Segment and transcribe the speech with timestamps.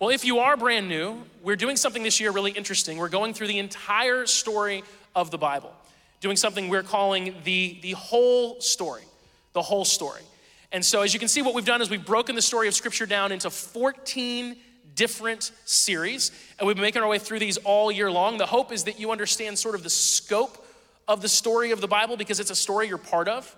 [0.00, 2.98] Well, if you are brand new, we're doing something this year really interesting.
[2.98, 4.84] We're going through the entire story
[5.16, 5.74] of the Bible,
[6.20, 9.02] doing something we're calling the, the whole story.
[9.54, 10.22] The whole story.
[10.70, 12.74] And so, as you can see, what we've done is we've broken the story of
[12.74, 14.56] Scripture down into 14
[14.94, 16.30] different series,
[16.60, 18.38] and we've been making our way through these all year long.
[18.38, 20.64] The hope is that you understand sort of the scope
[21.08, 23.56] of the story of the Bible because it's a story you're part of.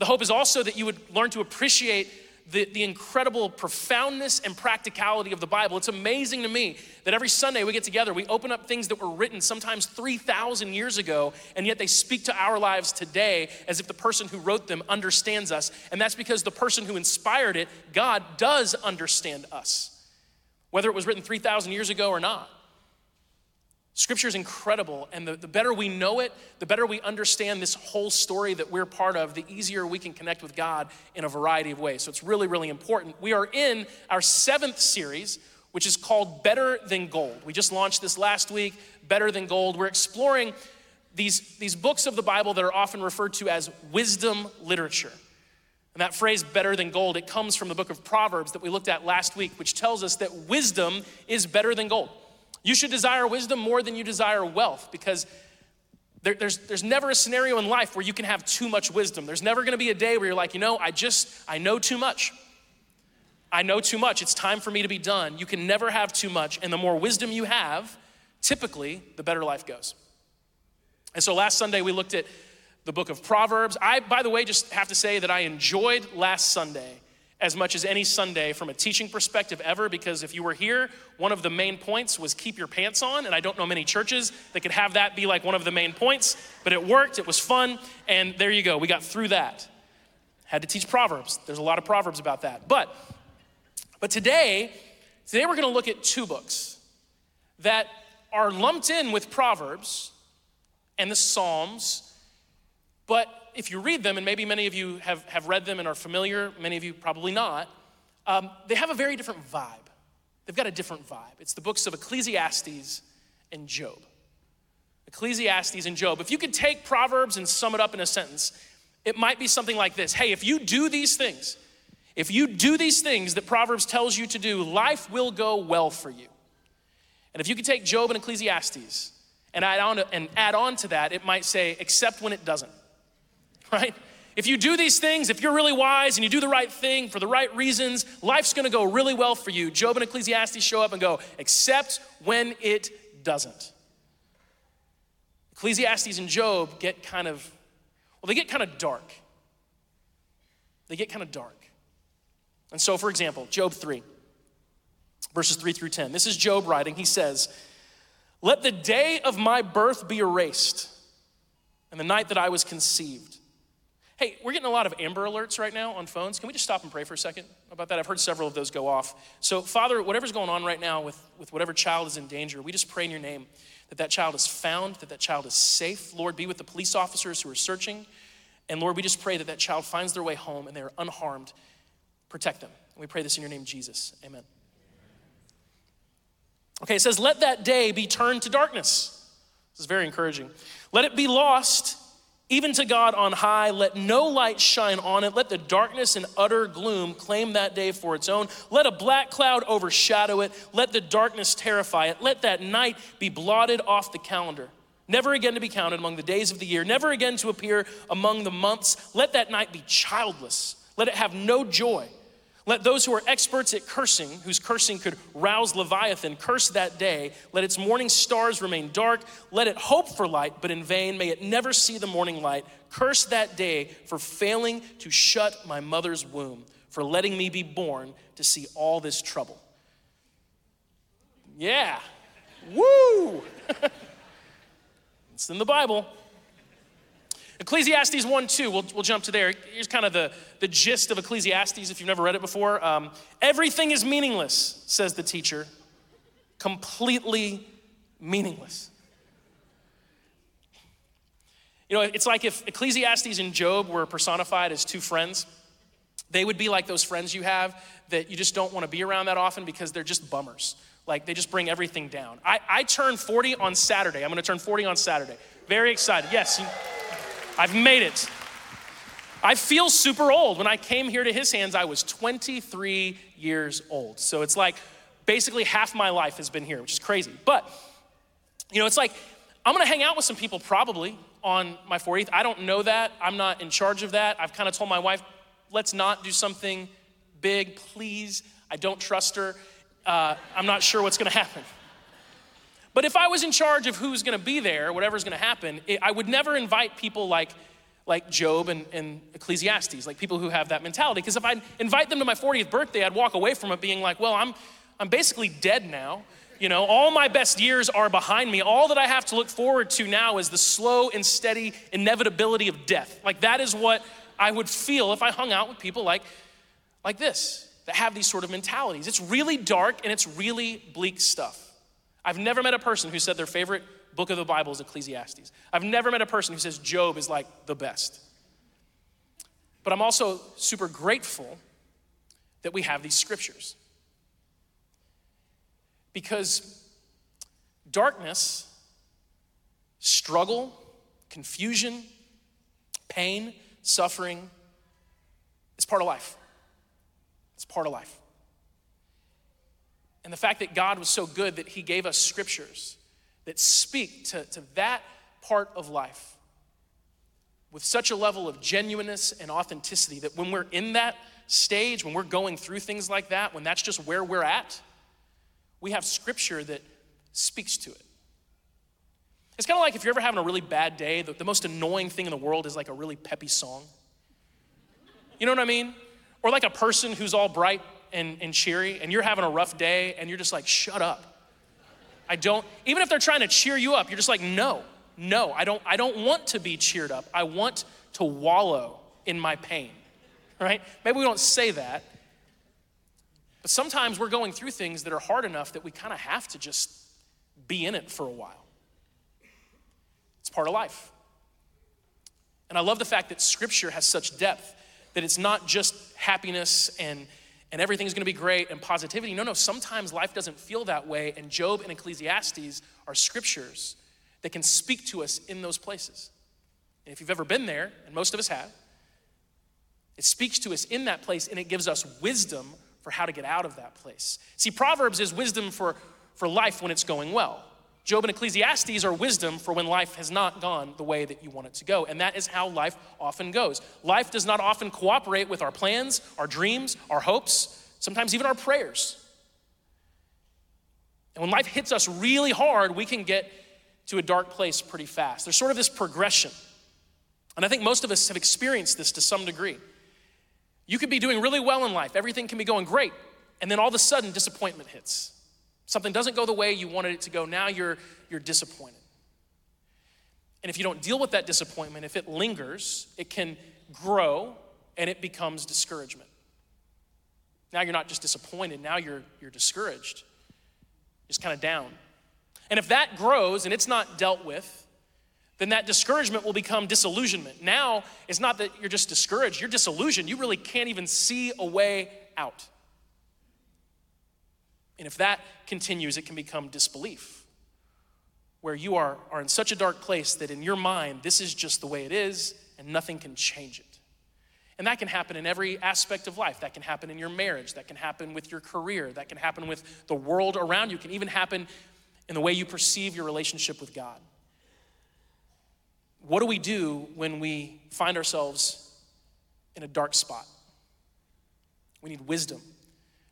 [0.00, 2.08] The hope is also that you would learn to appreciate
[2.50, 5.76] the, the incredible profoundness and practicality of the Bible.
[5.76, 9.00] It's amazing to me that every Sunday we get together, we open up things that
[9.00, 13.80] were written sometimes 3,000 years ago, and yet they speak to our lives today as
[13.80, 15.70] if the person who wrote them understands us.
[15.92, 20.06] And that's because the person who inspired it, God, does understand us,
[20.70, 22.48] whether it was written 3,000 years ago or not.
[23.98, 27.74] Scripture is incredible, and the, the better we know it, the better we understand this
[27.74, 31.28] whole story that we're part of, the easier we can connect with God in a
[31.28, 32.02] variety of ways.
[32.02, 33.20] So it's really, really important.
[33.20, 35.40] We are in our seventh series,
[35.72, 37.42] which is called Better Than Gold.
[37.44, 38.74] We just launched this last week,
[39.08, 39.76] Better Than Gold.
[39.76, 40.54] We're exploring
[41.16, 45.12] these, these books of the Bible that are often referred to as wisdom literature.
[45.94, 48.68] And that phrase, better than gold, it comes from the book of Proverbs that we
[48.68, 52.10] looked at last week, which tells us that wisdom is better than gold.
[52.68, 55.26] You should desire wisdom more than you desire wealth because
[56.22, 59.24] there, there's, there's never a scenario in life where you can have too much wisdom.
[59.24, 61.78] There's never gonna be a day where you're like, you know, I just, I know
[61.78, 62.30] too much.
[63.50, 64.20] I know too much.
[64.20, 65.38] It's time for me to be done.
[65.38, 66.58] You can never have too much.
[66.62, 67.96] And the more wisdom you have,
[68.42, 69.94] typically, the better life goes.
[71.14, 72.26] And so last Sunday, we looked at
[72.84, 73.78] the book of Proverbs.
[73.80, 77.00] I, by the way, just have to say that I enjoyed last Sunday
[77.40, 80.90] as much as any Sunday from a teaching perspective ever because if you were here,
[81.18, 83.26] one of the main points was keep your pants on.
[83.26, 85.70] And I don't know many churches that could have that be like one of the
[85.70, 87.78] main points, but it worked, it was fun,
[88.08, 88.76] and there you go.
[88.76, 89.68] We got through that.
[90.46, 91.38] Had to teach Proverbs.
[91.46, 92.66] There's a lot of Proverbs about that.
[92.66, 92.94] But
[94.00, 94.72] but today,
[95.26, 96.78] today we're to look at two books
[97.60, 97.86] that
[98.32, 100.12] are lumped in with Proverbs
[100.98, 102.12] and the Psalms,
[103.06, 103.28] but
[103.58, 105.96] if you read them, and maybe many of you have, have read them and are
[105.96, 107.68] familiar, many of you probably not,
[108.24, 109.74] um, they have a very different vibe.
[110.46, 111.40] They've got a different vibe.
[111.40, 113.02] It's the books of Ecclesiastes
[113.50, 113.98] and Job.
[115.08, 116.20] Ecclesiastes and Job.
[116.20, 118.52] If you could take Proverbs and sum it up in a sentence,
[119.04, 121.56] it might be something like this Hey, if you do these things,
[122.14, 125.90] if you do these things that Proverbs tells you to do, life will go well
[125.90, 126.28] for you.
[127.34, 129.12] And if you could take Job and Ecclesiastes
[129.52, 132.44] and add on to, and add on to that, it might say, except when it
[132.44, 132.70] doesn't.
[133.72, 133.94] Right?
[134.36, 137.08] If you do these things, if you're really wise and you do the right thing
[137.08, 139.70] for the right reasons, life's gonna go really well for you.
[139.70, 143.72] Job and Ecclesiastes show up and go, except when it doesn't.
[145.54, 147.44] Ecclesiastes and Job get kind of,
[148.22, 149.12] well, they get kind of dark.
[150.86, 151.68] They get kind of dark.
[152.70, 154.04] And so, for example, Job 3,
[155.34, 156.12] verses 3 through 10.
[156.12, 156.94] This is Job writing.
[156.94, 157.48] He says,
[158.40, 160.88] Let the day of my birth be erased,
[161.90, 163.37] and the night that I was conceived.
[164.18, 166.40] Hey, we're getting a lot of Amber Alerts right now on phones.
[166.40, 168.00] Can we just stop and pray for a second about that?
[168.00, 169.14] I've heard several of those go off.
[169.38, 172.72] So, Father, whatever's going on right now with, with whatever child is in danger, we
[172.72, 173.46] just pray in your name
[173.90, 176.12] that that child is found, that that child is safe.
[176.16, 178.06] Lord, be with the police officers who are searching.
[178.68, 180.92] And Lord, we just pray that that child finds their way home and they are
[180.98, 181.52] unharmed.
[182.28, 182.70] Protect them.
[182.96, 184.16] And we pray this in your name, Jesus.
[184.24, 184.42] Amen.
[186.82, 189.30] Okay, it says, Let that day be turned to darkness.
[189.74, 190.50] This is very encouraging.
[190.90, 191.97] Let it be lost
[192.50, 195.34] even to God on high, let no light shine on it.
[195.34, 198.48] Let the darkness and utter gloom claim that day for its own.
[198.70, 200.52] Let a black cloud overshadow it.
[200.72, 202.22] Let the darkness terrify it.
[202.22, 204.68] Let that night be blotted off the calendar.
[205.08, 207.86] Never again to be counted among the days of the year, never again to appear
[208.10, 209.14] among the months.
[209.14, 210.76] Let that night be childless.
[210.96, 212.08] Let it have no joy.
[212.68, 217.32] Let those who are experts at cursing, whose cursing could rouse Leviathan, curse that day.
[217.54, 219.22] Let its morning stars remain dark.
[219.50, 221.16] Let it hope for light, but in vain.
[221.16, 222.66] May it never see the morning light.
[222.90, 228.12] Curse that day for failing to shut my mother's womb, for letting me be born
[228.36, 229.58] to see all this trouble.
[231.56, 231.98] Yeah.
[232.74, 233.44] Woo!
[235.32, 236.04] it's in the Bible.
[237.60, 239.52] Ecclesiastes 1 2, we'll, we'll jump to there.
[239.72, 242.84] Here's kind of the, the gist of Ecclesiastes if you've never read it before.
[242.84, 243.10] Um,
[243.42, 245.66] Everything is meaningless, says the teacher.
[246.58, 247.66] Completely
[248.20, 248.90] meaningless.
[251.88, 255.46] You know, it's like if Ecclesiastes and Job were personified as two friends,
[256.30, 259.02] they would be like those friends you have that you just don't want to be
[259.02, 260.76] around that often because they're just bummers.
[261.06, 262.38] Like they just bring everything down.
[262.44, 264.22] I, I turn 40 on Saturday.
[264.22, 265.36] I'm going to turn 40 on Saturday.
[265.66, 266.28] Very excited.
[266.30, 266.60] Yes.
[266.60, 266.66] You,
[267.58, 268.30] I've made it.
[269.42, 270.58] I feel super old.
[270.58, 274.18] When I came here to his hands, I was 23 years old.
[274.18, 274.76] So it's like
[275.26, 277.32] basically half my life has been here, which is crazy.
[277.44, 277.68] But,
[278.72, 279.12] you know, it's like
[279.66, 282.28] I'm gonna hang out with some people probably on my 40th.
[282.32, 283.12] I don't know that.
[283.20, 284.40] I'm not in charge of that.
[284.40, 285.22] I've kind of told my wife,
[285.70, 286.88] let's not do something
[287.40, 288.42] big, please.
[288.70, 289.56] I don't trust her.
[290.06, 291.62] Uh, I'm not sure what's gonna happen.
[292.94, 296.00] But if I was in charge of who's gonna be there, whatever's gonna happen, it,
[296.02, 297.50] I would never invite people like,
[298.06, 301.20] like Job and, and Ecclesiastes, like people who have that mentality.
[301.20, 304.00] Because if I invite them to my 40th birthday, I'd walk away from it being
[304.00, 304.54] like, well, I'm,
[304.98, 306.22] I'm basically dead now.
[306.58, 308.62] You know, all my best years are behind me.
[308.62, 312.66] All that I have to look forward to now is the slow and steady inevitability
[312.66, 313.20] of death.
[313.24, 314.04] Like that is what
[314.38, 316.22] I would feel if I hung out with people like,
[317.04, 319.06] like this, that have these sort of mentalities.
[319.06, 321.67] It's really dark and it's really bleak stuff.
[322.28, 323.82] I've never met a person who said their favorite
[324.14, 325.50] book of the Bible is Ecclesiastes.
[325.72, 328.20] I've never met a person who says Job is like the best.
[329.82, 331.56] But I'm also super grateful
[332.60, 333.76] that we have these scriptures.
[336.12, 336.84] Because
[337.90, 338.70] darkness,
[339.98, 340.78] struggle,
[341.30, 342.02] confusion,
[343.08, 344.50] pain, suffering
[345.78, 346.36] is part of life.
[347.54, 348.17] It's part of life.
[350.28, 352.98] And the fact that God was so good that He gave us scriptures
[353.46, 355.00] that speak to, to that
[355.40, 356.36] part of life
[357.72, 361.16] with such a level of genuineness and authenticity that when we're in that
[361.46, 364.78] stage, when we're going through things like that, when that's just where we're at,
[365.80, 366.82] we have scripture that
[367.32, 368.02] speaks to it.
[369.56, 371.64] It's kind of like if you're ever having a really bad day, the, the, most
[371.64, 373.82] annoying thing in the world is like a really peppy song.
[375.40, 375.94] You know what I mean?
[376.42, 377.80] Or like a person who's all bright
[378.12, 381.46] and, and cheery, and you're having a rough day, and you're just like, shut up.
[382.28, 384.82] I don't, even if they're trying to cheer you up, you're just like, no,
[385.16, 387.24] no, I don't, I don't want to be cheered up.
[387.32, 387.84] I want
[388.14, 389.90] to wallow in my pain,
[390.60, 390.82] right?
[391.04, 392.04] Maybe we don't say that,
[393.62, 396.46] but sometimes we're going through things that are hard enough that we kind of have
[396.48, 396.92] to just
[397.66, 398.64] be in it for a while.
[400.40, 401.10] It's part of life.
[402.68, 404.74] And I love the fact that scripture has such depth
[405.14, 407.26] that it's not just happiness and,
[407.70, 409.34] and everything's gonna be great and positivity.
[409.34, 413.96] No, no, sometimes life doesn't feel that way, and Job and Ecclesiastes are scriptures
[414.42, 416.30] that can speak to us in those places.
[417.06, 418.70] And if you've ever been there, and most of us have,
[420.16, 423.32] it speaks to us in that place and it gives us wisdom for how to
[423.32, 424.38] get out of that place.
[424.56, 425.96] See, Proverbs is wisdom for,
[426.34, 427.64] for life when it's going well.
[428.04, 431.50] Job and Ecclesiastes are wisdom for when life has not gone the way that you
[431.50, 432.06] want it to go.
[432.06, 433.82] And that is how life often goes.
[434.02, 438.54] Life does not often cooperate with our plans, our dreams, our hopes, sometimes even our
[438.54, 439.22] prayers.
[441.34, 443.50] And when life hits us really hard, we can get
[444.06, 445.44] to a dark place pretty fast.
[445.44, 446.50] There's sort of this progression.
[447.56, 449.76] And I think most of us have experienced this to some degree.
[450.86, 453.12] You could be doing really well in life, everything can be going great,
[453.60, 455.37] and then all of a sudden, disappointment hits.
[455.88, 457.46] Something doesn't go the way you wanted it to go.
[457.46, 457.96] Now you're,
[458.28, 459.00] you're disappointed.
[460.62, 463.56] And if you don't deal with that disappointment, if it lingers, it can
[464.04, 464.54] grow
[464.98, 466.28] and it becomes discouragement.
[467.72, 470.24] Now you're not just disappointed, now you're, you're discouraged,
[471.26, 471.86] just kind of down.
[472.68, 474.86] And if that grows and it's not dealt with,
[475.56, 477.62] then that discouragement will become disillusionment.
[477.62, 480.28] Now, it's not that you're just discouraged, you're disillusioned.
[480.28, 482.66] You really can't even see a way out.
[484.98, 487.44] And if that continues, it can become disbelief,
[488.60, 491.54] where you are, are in such a dark place that in your mind, this is
[491.54, 493.86] just the way it is and nothing can change it.
[494.78, 496.60] And that can happen in every aspect of life.
[496.60, 497.74] That can happen in your marriage.
[497.74, 499.12] That can happen with your career.
[499.12, 500.96] That can happen with the world around you.
[500.96, 501.66] It can even happen
[502.28, 504.18] in the way you perceive your relationship with God.
[506.26, 508.88] What do we do when we find ourselves
[509.74, 510.46] in a dark spot?
[512.02, 512.60] We need wisdom,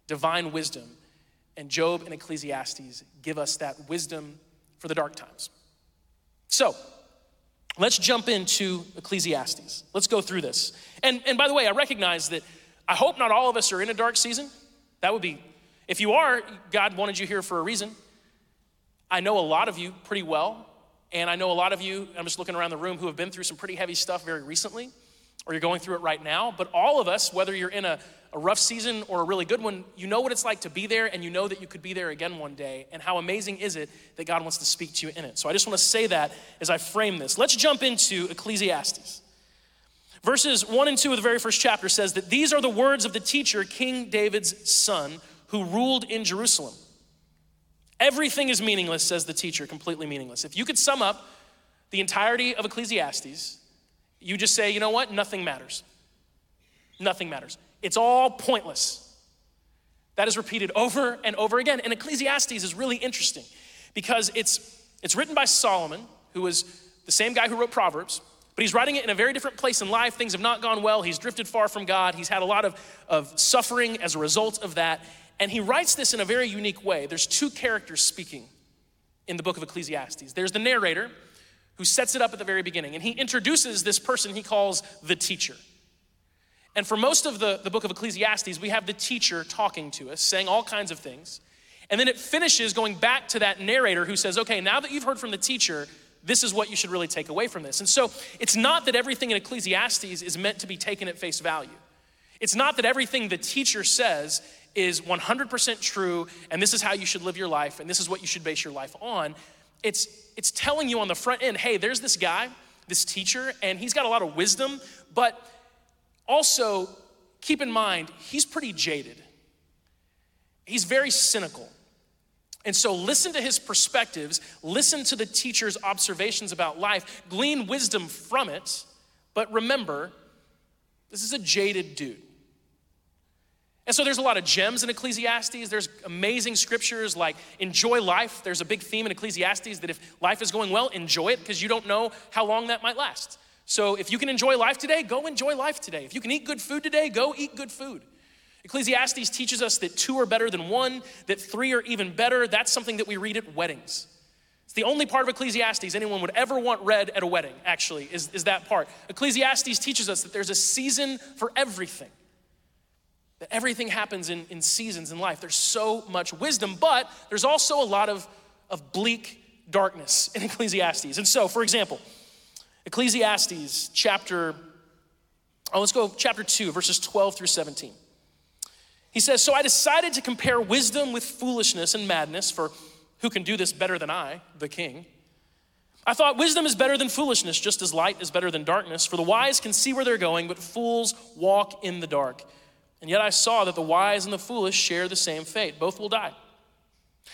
[0.08, 0.95] divine wisdom.
[1.56, 4.38] And Job and Ecclesiastes give us that wisdom
[4.78, 5.50] for the dark times.
[6.48, 6.74] So,
[7.78, 9.84] let's jump into Ecclesiastes.
[9.92, 10.72] Let's go through this.
[11.02, 12.42] And, and by the way, I recognize that
[12.86, 14.48] I hope not all of us are in a dark season.
[15.00, 15.42] That would be,
[15.88, 17.90] if you are, God wanted you here for a reason.
[19.10, 20.66] I know a lot of you pretty well.
[21.12, 23.16] And I know a lot of you, I'm just looking around the room, who have
[23.16, 24.90] been through some pretty heavy stuff very recently,
[25.46, 26.52] or you're going through it right now.
[26.56, 27.98] But all of us, whether you're in a,
[28.36, 30.86] a rough season or a really good one, you know what it's like to be
[30.86, 32.86] there and you know that you could be there again one day.
[32.92, 35.38] And how amazing is it that God wants to speak to you in it?
[35.38, 37.38] So I just want to say that as I frame this.
[37.38, 39.22] Let's jump into Ecclesiastes.
[40.22, 43.06] Verses 1 and 2 of the very first chapter says that these are the words
[43.06, 46.74] of the teacher, King David's son, who ruled in Jerusalem.
[47.98, 50.44] Everything is meaningless, says the teacher, completely meaningless.
[50.44, 51.26] If you could sum up
[51.88, 53.56] the entirety of Ecclesiastes,
[54.20, 55.10] you just say, you know what?
[55.10, 55.84] Nothing matters.
[57.00, 57.56] Nothing matters.
[57.86, 59.02] It's all pointless.
[60.16, 61.80] That is repeated over and over again.
[61.80, 63.44] And Ecclesiastes is really interesting
[63.94, 66.00] because it's, it's written by Solomon,
[66.32, 66.64] who was
[67.04, 68.20] the same guy who wrote Proverbs,
[68.56, 70.14] but he's writing it in a very different place in life.
[70.14, 71.02] Things have not gone well.
[71.02, 72.16] He's drifted far from God.
[72.16, 72.74] He's had a lot of,
[73.08, 75.04] of suffering as a result of that.
[75.38, 77.06] And he writes this in a very unique way.
[77.06, 78.48] There's two characters speaking
[79.28, 80.32] in the book of Ecclesiastes.
[80.32, 81.10] There's the narrator
[81.76, 84.82] who sets it up at the very beginning, and he introduces this person he calls
[85.04, 85.54] the teacher.
[86.76, 90.10] And for most of the, the book of Ecclesiastes, we have the teacher talking to
[90.10, 91.40] us, saying all kinds of things.
[91.88, 95.04] And then it finishes going back to that narrator who says, okay, now that you've
[95.04, 95.88] heard from the teacher,
[96.22, 97.80] this is what you should really take away from this.
[97.80, 101.40] And so it's not that everything in Ecclesiastes is meant to be taken at face
[101.40, 101.70] value.
[102.40, 104.42] It's not that everything the teacher says
[104.74, 108.10] is 100% true and this is how you should live your life and this is
[108.10, 109.34] what you should base your life on.
[109.82, 110.06] It's,
[110.36, 112.50] it's telling you on the front end hey, there's this guy,
[112.88, 114.80] this teacher, and he's got a lot of wisdom,
[115.14, 115.40] but
[116.26, 116.88] also
[117.40, 119.22] keep in mind, he's pretty jaded.
[120.64, 121.68] He's very cynical.
[122.64, 128.08] And so listen to his perspectives, listen to the teacher's observations about life, glean wisdom
[128.08, 128.84] from it,
[129.34, 130.10] but remember,
[131.10, 132.20] this is a jaded dude.
[133.86, 135.68] And so there's a lot of gems in Ecclesiastes.
[135.68, 138.40] There's amazing scriptures like enjoy life.
[138.42, 141.62] There's a big theme in Ecclesiastes that if life is going well, enjoy it because
[141.62, 143.38] you don't know how long that might last.
[143.66, 146.04] So if you can enjoy life today, go enjoy life today.
[146.04, 148.02] If you can eat good food today, go eat good food.
[148.64, 152.46] Ecclesiastes teaches us that two are better than one, that three are even better.
[152.46, 154.06] That's something that we read at weddings.
[154.64, 158.08] It's the only part of Ecclesiastes anyone would ever want read at a wedding, actually,
[158.10, 158.88] is, is that part.
[159.08, 162.10] Ecclesiastes teaches us that there's a season for everything,
[163.40, 165.40] that everything happens in, in seasons in life.
[165.40, 168.26] There's so much wisdom, but there's also a lot of,
[168.70, 171.18] of bleak darkness in Ecclesiastes.
[171.18, 172.00] And so, for example,
[172.86, 174.54] Ecclesiastes chapter,
[175.72, 177.92] oh, let's go chapter 2, verses 12 through 17.
[179.10, 182.70] He says, So I decided to compare wisdom with foolishness and madness, for
[183.18, 185.04] who can do this better than I, the king?
[186.06, 189.04] I thought wisdom is better than foolishness, just as light is better than darkness.
[189.04, 192.44] For the wise can see where they're going, but fools walk in the dark.
[193.00, 195.80] And yet I saw that the wise and the foolish share the same fate.
[195.80, 196.32] Both will die.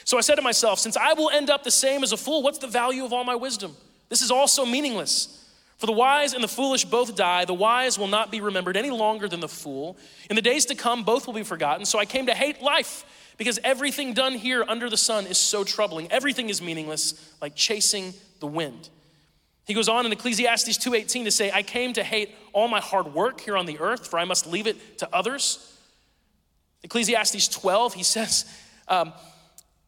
[0.05, 2.43] So I said to myself, Since I will end up the same as a fool,
[2.43, 3.77] what's the value of all my wisdom?
[4.09, 5.42] This is also meaningless.
[5.83, 7.45] For the wise and the foolish both die.
[7.45, 9.97] The wise will not be remembered any longer than the fool.
[10.31, 11.87] In the days to come, both will be forgotten.
[11.87, 13.05] So I came to hate life
[13.37, 16.07] because everything done here under the sun is so troubling.
[16.13, 18.91] Everything is meaningless, like chasing the wind.
[19.67, 23.13] He goes on in Ecclesiastes 2:18 to say, "I came to hate all my hard
[23.13, 25.59] work here on the earth, for I must leave it to others."
[26.85, 28.45] Ecclesiastes 12, he says,
[28.87, 29.13] um,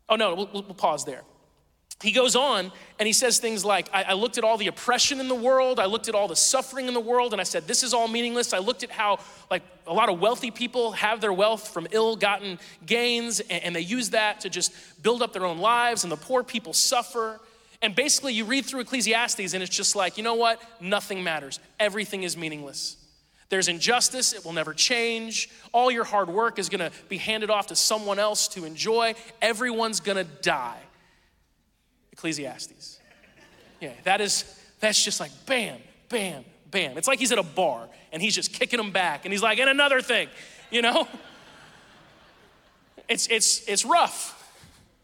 [0.09, 1.23] "Oh no, we'll, we'll pause there."
[2.03, 5.21] He goes on and he says things like I, I, looked at all the oppression
[5.21, 7.67] in the world i looked at all the suffering in the world and i said
[7.67, 9.19] this is all meaningless i looked at how
[9.51, 13.81] like a lot of wealthy people have their wealth from ill-gotten gains and, and they
[13.81, 14.73] use that to just
[15.03, 17.41] build up their own lives and the poor people suffer
[17.83, 21.61] and basically you read through ecclesiastes and it's just like you know what nothing matters
[21.79, 22.97] everything is meaningless
[23.51, 25.51] there's injustice, it will never change.
[25.71, 29.15] All your hard work is gonna be handed off to someone else to enjoy.
[29.41, 30.81] Everyone's gonna die.
[32.25, 33.01] Ecclesiastes.
[33.81, 34.45] Yeah, that is,
[34.81, 35.79] that's just like bam,
[36.09, 36.97] bam, bam.
[36.97, 39.59] It's like he's at a bar and he's just kicking them back and he's like,
[39.59, 40.29] and another thing,
[40.71, 41.07] you know?
[43.07, 44.51] It's, it's, it's rough.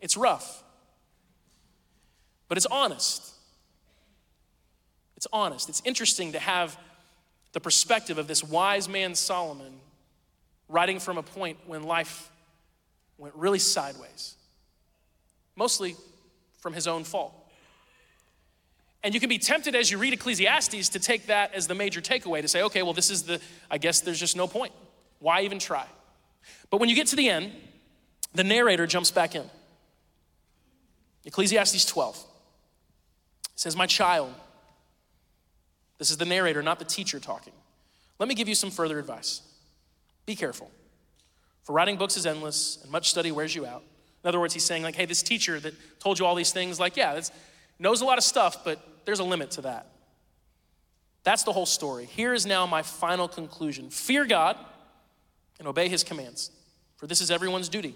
[0.01, 0.63] It's rough.
[2.49, 3.35] But it's honest.
[5.19, 5.69] It's honest.
[5.69, 6.79] It's interesting to have
[7.53, 9.81] the perspective of this wise man Solomon
[10.67, 12.31] writing from a point when life
[13.19, 14.35] went really sideways.
[15.57, 15.95] Mostly
[16.61, 17.35] from his own fault.
[19.03, 22.01] And you can be tempted as you read Ecclesiastes to take that as the major
[22.01, 23.41] takeaway to say, okay, well, this is the,
[23.71, 24.73] I guess there's just no point.
[25.21, 25.87] Why even try?
[26.69, 27.53] But when you get to the end,
[28.35, 29.45] the narrator jumps back in.
[31.25, 32.25] Ecclesiastes 12
[33.55, 34.33] says, My child,
[35.99, 37.53] this is the narrator, not the teacher talking.
[38.19, 39.43] Let me give you some further advice.
[40.27, 40.71] Be careful.
[41.65, 43.83] For writing books is endless, and much study wears you out.
[44.23, 46.79] In other words, he's saying, like, hey, this teacher that told you all these things,
[46.79, 47.33] like, yeah, that's,
[47.79, 49.87] knows a lot of stuff, but there's a limit to that.
[51.23, 52.07] That's the whole story.
[52.07, 54.57] Here is now my final conclusion fear God
[55.59, 56.51] and obey his commands,
[56.97, 57.95] for this is everyone's duty.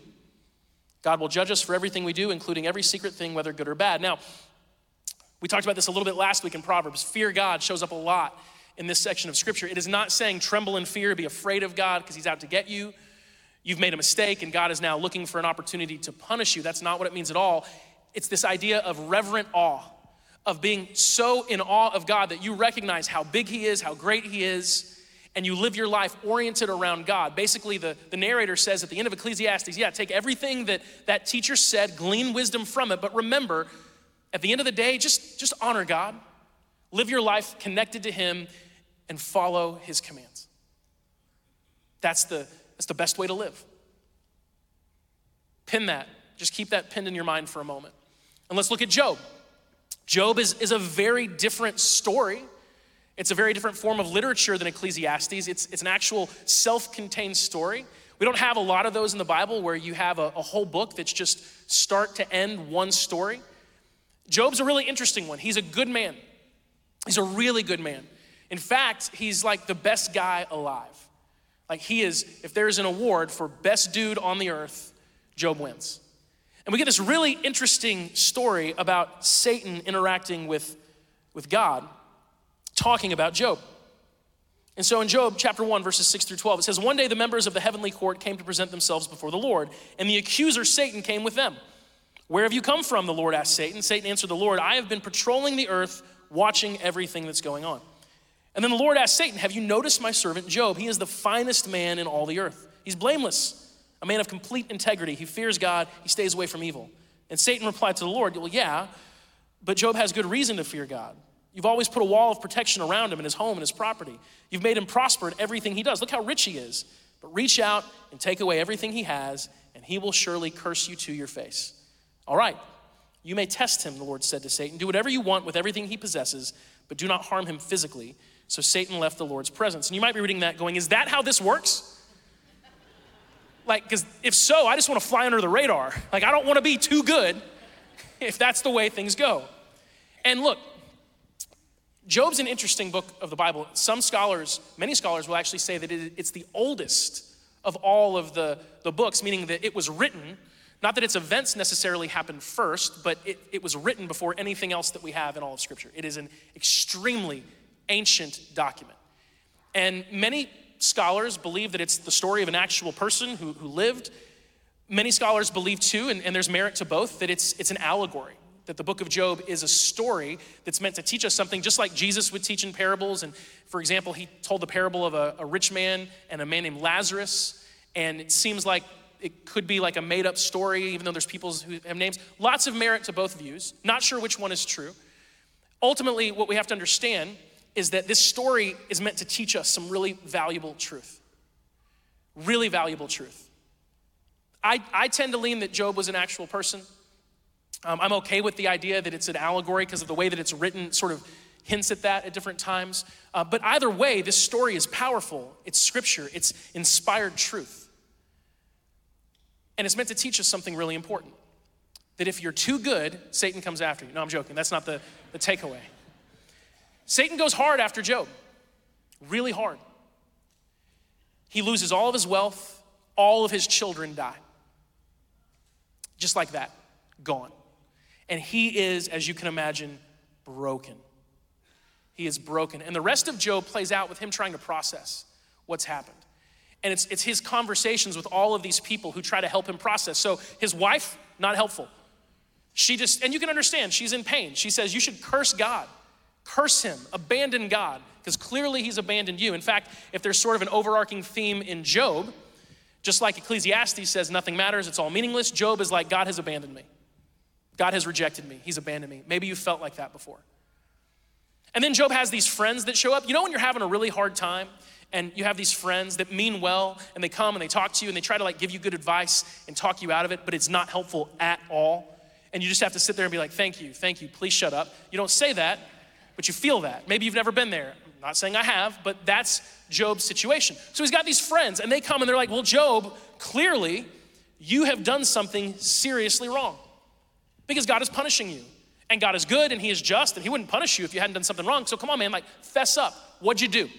[1.03, 3.75] God will judge us for everything we do, including every secret thing, whether good or
[3.75, 4.01] bad.
[4.01, 4.19] Now,
[5.43, 7.03] we talked about this a little bit last week in Proverbs.
[7.03, 8.39] Fear God shows up a lot
[8.79, 9.67] in this section of scripture.
[9.67, 12.47] It is not saying tremble in fear, be afraid of God because he's out to
[12.47, 12.95] get you
[13.65, 16.63] you've made a mistake and God is now looking for an opportunity to punish you.
[16.63, 17.67] That's not what it means at all.
[18.13, 19.83] It's this idea of reverent awe,
[20.47, 23.95] of being so in awe of God that you recognize how big He is, how
[23.95, 25.01] great He is,
[25.35, 27.35] and you live your life oriented around God.
[27.35, 31.27] Basically, the, the narrator says at the end of Ecclesiastes, yeah, take everything that that
[31.27, 33.67] teacher said, glean wisdom from it, but remember,
[34.33, 36.15] at the end of the day, just, just honor God.
[36.93, 38.47] Live your life connected to Him
[39.09, 40.47] and follow His commands.
[42.01, 42.47] That's the,
[42.85, 43.65] that's the best way to live.
[45.65, 46.07] Pin that.
[46.37, 47.95] Just keep that pinned in your mind for a moment.
[48.51, 49.17] And let's look at Job.
[50.05, 52.43] Job is, is a very different story.
[53.17, 55.49] It's a very different form of literature than Ecclesiastes.
[55.49, 57.87] It's, it's an actual self contained story.
[58.19, 60.43] We don't have a lot of those in the Bible where you have a, a
[60.43, 63.41] whole book that's just start to end one story.
[64.29, 65.39] Job's a really interesting one.
[65.39, 66.17] He's a good man,
[67.07, 68.07] he's a really good man.
[68.51, 71.04] In fact, he's like the best guy alive.
[71.75, 74.93] Like he is, if there's an award for best dude on the earth,
[75.35, 75.99] Job wins.
[76.65, 80.77] And we get this really interesting story about Satan interacting with,
[81.35, 81.85] with God,
[82.77, 83.59] talking about Job.
[84.77, 87.17] And so in Job chapter 1, verses 6 through 12, it says, One day the
[87.17, 90.65] members of the heavenly court came to present themselves before the Lord, and the accuser
[90.65, 91.57] Satan came with them.
[92.29, 93.07] Where have you come from?
[93.07, 93.83] The Lord asked Satan.
[93.83, 97.81] Satan answered the Lord, I have been patrolling the earth, watching everything that's going on.
[98.55, 100.77] And then the Lord asked Satan, Have you noticed my servant Job?
[100.77, 102.69] He is the finest man in all the earth.
[102.85, 103.61] He's blameless
[104.05, 105.15] a man of complete integrity.
[105.15, 106.91] He fears God, he stays away from evil.
[107.31, 108.87] And Satan replied to the Lord, Well, yeah,
[109.65, 111.17] but Job has good reason to fear God.
[111.55, 114.19] You've always put a wall of protection around him and his home and his property.
[114.51, 116.01] You've made him prosper in everything he does.
[116.01, 116.85] Look how rich he is.
[117.23, 120.97] But reach out and take away everything he has, and he will surely curse you
[120.97, 121.73] to your face.
[122.27, 122.59] All right,
[123.23, 124.77] you may test him, the Lord said to Satan.
[124.77, 126.53] Do whatever you want with everything he possesses,
[126.89, 128.17] but do not harm him physically.
[128.49, 129.89] So Satan left the Lord's presence.
[129.89, 131.91] And you might be reading that going, Is that how this works?
[133.67, 135.95] Like, because if so, I just want to fly under the radar.
[136.13, 137.41] Like, I don't want to be too good
[138.21, 139.45] if that's the way things go.
[140.25, 140.59] And look,
[142.07, 143.67] Job's an interesting book of the Bible.
[143.73, 147.25] Some scholars, many scholars, will actually say that it's the oldest
[147.65, 150.37] of all of the, the books, meaning that it was written,
[150.83, 154.91] not that its events necessarily happened first, but it, it was written before anything else
[154.91, 155.91] that we have in all of Scripture.
[155.95, 157.43] It is an extremely
[157.89, 158.99] ancient document.
[159.75, 164.11] And many scholars believe that it's the story of an actual person who, who lived.
[164.89, 168.35] Many scholars believe too, and, and there's merit to both, that it's, it's an allegory,
[168.67, 171.79] that the book of Job is a story that's meant to teach us something, just
[171.79, 173.23] like Jesus would teach in parables.
[173.23, 173.35] And
[173.67, 176.81] for example, he told the parable of a, a rich man and a man named
[176.81, 177.65] Lazarus,
[177.97, 178.85] and it seems like
[179.21, 182.19] it could be like a made up story, even though there's people who have names.
[182.39, 183.73] Lots of merit to both views.
[183.83, 184.93] Not sure which one is true.
[185.83, 187.37] Ultimately, what we have to understand
[187.75, 191.21] is that this story is meant to teach us some really valuable truth.
[192.37, 193.49] Really valuable truth.
[194.63, 196.81] I, I tend to lean that Job was an actual person.
[197.85, 200.39] Um, I'm okay with the idea that it's an allegory because of the way that
[200.39, 201.23] it's written, sort of
[201.65, 203.05] hints at that at different times.
[203.33, 205.55] Uh, but either way, this story is powerful.
[205.65, 207.89] It's scripture, it's inspired truth.
[209.77, 211.35] And it's meant to teach us something really important
[212.17, 214.13] that if you're too good, Satan comes after you.
[214.13, 214.55] No, I'm joking.
[214.55, 215.01] That's not the,
[215.33, 215.81] the takeaway.
[217.07, 218.29] Satan goes hard after Job,
[219.29, 219.79] really hard.
[221.49, 222.83] He loses all of his wealth,
[223.17, 224.37] all of his children die.
[226.19, 226.71] Just like that,
[227.23, 227.51] gone.
[228.29, 229.99] And he is, as you can imagine,
[230.45, 230.95] broken.
[232.15, 232.81] He is broken.
[232.81, 235.27] And the rest of Job plays out with him trying to process
[235.67, 236.17] what's happened.
[236.83, 239.79] And it's, it's his conversations with all of these people who try to help him
[239.79, 240.19] process.
[240.19, 241.89] So his wife, not helpful.
[242.73, 244.55] She just, and you can understand, she's in pain.
[244.55, 245.87] She says, You should curse God
[246.45, 249.55] curse him, abandon God, because clearly he's abandoned you.
[249.55, 252.33] In fact, if there's sort of an overarching theme in Job,
[253.03, 256.75] just like Ecclesiastes says, nothing matters, it's all meaningless, Job is like, God has abandoned
[256.75, 256.83] me.
[257.77, 259.23] God has rejected me, he's abandoned me.
[259.27, 260.39] Maybe you felt like that before.
[261.75, 263.27] And then Job has these friends that show up.
[263.27, 264.69] You know, when you're having a really hard time
[265.13, 268.05] and you have these friends that mean well and they come and they talk to
[268.05, 270.31] you and they try to like give you good advice and talk you out of
[270.31, 272.17] it, but it's not helpful at all.
[272.53, 274.53] And you just have to sit there and be like, thank you, thank you, please
[274.53, 274.95] shut up.
[275.11, 275.81] You don't say that,
[276.37, 277.09] but you feel that.
[277.09, 277.95] Maybe you've never been there.
[278.07, 280.77] I'm not saying I have, but that's Job's situation.
[280.93, 284.07] So he's got these friends, and they come and they're like, Well, Job, clearly
[284.59, 286.79] you have done something seriously wrong
[287.67, 288.63] because God is punishing you.
[289.11, 291.21] And God is good and He is just, and He wouldn't punish you if you
[291.21, 291.87] hadn't done something wrong.
[291.87, 293.15] So come on, man, like, fess up.
[293.41, 293.91] What'd you do?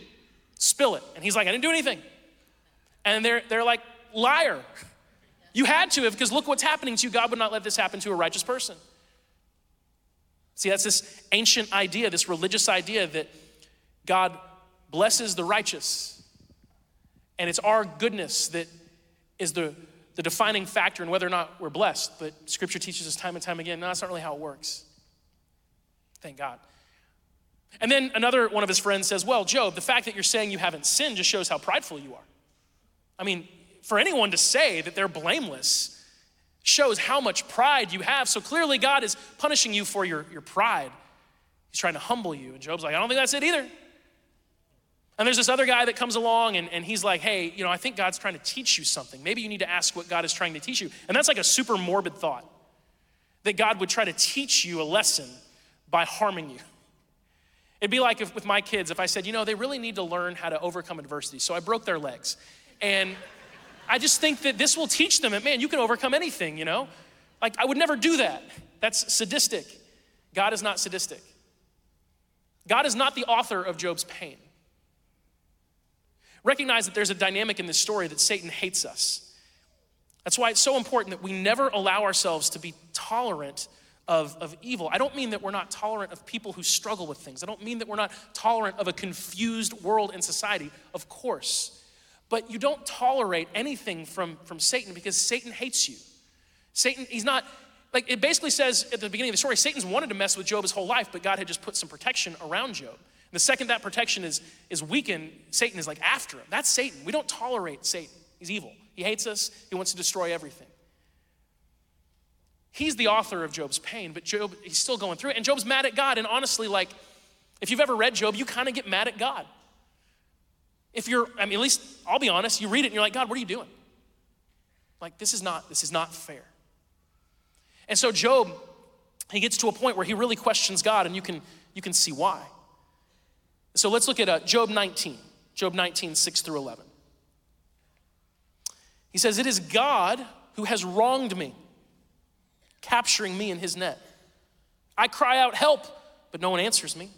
[0.57, 1.03] Spill it.
[1.15, 1.99] And he's like, I didn't do anything.
[3.03, 3.81] And they're, they're like,
[4.13, 4.61] Liar.
[5.53, 7.13] You had to have, because look what's happening to you.
[7.13, 8.75] God would not let this happen to a righteous person.
[10.55, 13.27] See, that's this ancient idea, this religious idea that
[14.05, 14.37] God
[14.89, 16.23] blesses the righteous.
[17.37, 18.67] And it's our goodness that
[19.37, 19.75] is the,
[20.15, 22.17] the defining factor in whether or not we're blessed.
[22.19, 24.85] But scripture teaches us time and time again no, that's not really how it works.
[26.21, 26.59] Thank God.
[27.81, 30.51] And then another one of his friends says, Well, Job, the fact that you're saying
[30.51, 32.23] you haven't sinned just shows how prideful you are.
[33.19, 33.47] I mean,
[33.83, 35.94] for anyone to say that they're blameless
[36.65, 38.27] shows how much pride you have.
[38.27, 40.91] So clearly, God is punishing you for your, your pride.
[41.71, 42.53] He's trying to humble you.
[42.53, 43.67] And Job's like, I don't think that's it either.
[45.17, 47.69] And there's this other guy that comes along and, and he's like, hey, you know,
[47.69, 49.23] I think God's trying to teach you something.
[49.23, 50.89] Maybe you need to ask what God is trying to teach you.
[51.07, 52.51] And that's like a super morbid thought
[53.43, 55.29] that God would try to teach you a lesson
[55.89, 56.59] by harming you.
[57.79, 59.95] It'd be like if, with my kids, if I said, you know, they really need
[59.95, 61.37] to learn how to overcome adversity.
[61.37, 62.37] So I broke their legs.
[62.81, 63.15] And
[63.87, 66.65] I just think that this will teach them that, man, you can overcome anything, you
[66.65, 66.87] know?
[67.41, 68.43] Like, I would never do that.
[68.79, 69.65] That's sadistic.
[70.33, 71.21] God is not sadistic.
[72.67, 74.37] God is not the author of Job's pain.
[76.43, 79.33] Recognize that there's a dynamic in this story that Satan hates us.
[80.23, 83.67] That's why it's so important that we never allow ourselves to be tolerant
[84.07, 84.89] of, of evil.
[84.91, 87.43] I don't mean that we're not tolerant of people who struggle with things.
[87.43, 91.83] I don't mean that we're not tolerant of a confused world and society, of course.
[92.29, 95.95] But you don't tolerate anything from, from Satan because Satan hates you.
[96.73, 97.45] Satan, he's not,
[97.93, 100.47] like it basically says at the beginning of the story, Satan's wanted to mess with
[100.47, 102.89] Job his whole life, but God had just put some protection around Job.
[102.89, 106.45] And the second that protection is, is weakened, Satan is like after him.
[106.49, 106.99] That's Satan.
[107.05, 108.13] We don't tolerate Satan.
[108.39, 108.73] He's evil.
[108.95, 110.67] He hates us, he wants to destroy everything.
[112.71, 115.37] He's the author of Job's pain, but Job, he's still going through it.
[115.37, 116.17] And Job's mad at God.
[116.17, 116.89] And honestly, like,
[117.61, 119.45] if you've ever read Job, you kind of get mad at God.
[120.95, 123.13] If you're, I mean, at least I'll be honest, you read it and you're like,
[123.13, 123.67] God, what are you doing?
[125.01, 126.43] Like, this is not, this is not fair.
[127.87, 128.49] And so Job,
[129.31, 131.41] he gets to a point where he really questions God, and you can,
[131.73, 132.41] you can see why.
[133.75, 135.17] So let's look at uh, Job 19,
[135.53, 136.85] Job 19, 6 through 11.
[139.11, 141.53] He says, It is God who has wronged me
[142.81, 143.99] capturing me in his net.
[144.97, 145.85] I cry out, Help,
[146.31, 147.09] but no one answers me.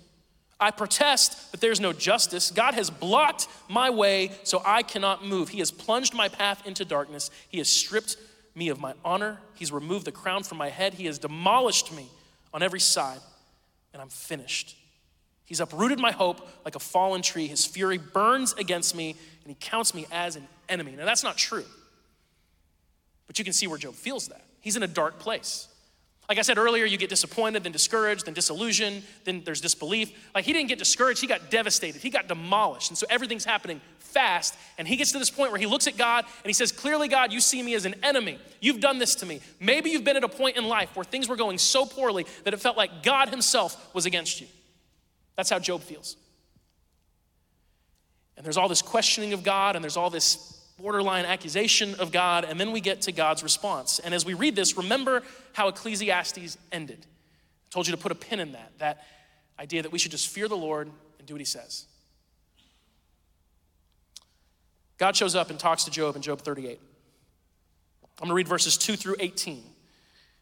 [0.60, 2.50] I protest, but there's no justice.
[2.50, 5.50] God has blocked my way, so I cannot move.
[5.50, 7.30] He has plunged my path into darkness.
[7.50, 8.18] He has stripped
[8.56, 9.40] me of my honor.
[9.54, 10.96] He's removed the crown from my head.
[10.96, 12.08] He has demolished me
[12.54, 13.20] on every side,
[13.94, 14.76] and I'm finished.
[15.46, 17.48] He's uprooted my hope like a fallen tree.
[17.48, 20.94] His fury burns against me, and he counts me as an enemy.
[20.98, 21.66] Now, that's not true.
[23.28, 24.42] But you can see where Job feels that.
[24.60, 25.68] He's in a dark place.
[26.30, 30.12] Like I said earlier, you get disappointed, then discouraged, then disillusioned, then there's disbelief.
[30.36, 32.92] Like he didn't get discouraged, he got devastated, he got demolished.
[32.92, 34.56] And so everything's happening fast.
[34.78, 37.08] And he gets to this point where he looks at God and he says, Clearly,
[37.08, 38.40] God, you see me as an enemy.
[38.60, 39.40] You've done this to me.
[39.62, 42.54] Maybe you've been at a point in life where things were going so poorly that
[42.54, 44.48] it felt like God himself was against you.
[45.38, 46.18] That's how Job feels.
[48.36, 52.46] And there's all this questioning of God, and there's all this borderline accusation of God,
[52.46, 54.00] and then we get to God's response.
[54.00, 57.00] And as we read this, remember how Ecclesiastes ended.
[57.02, 59.06] I told you to put a pin in that, that
[59.60, 61.86] idea that we should just fear the Lord and do what he says.
[64.98, 66.80] God shows up and talks to Job in Job 38.
[68.04, 69.64] I'm going to read verses 2 through 18.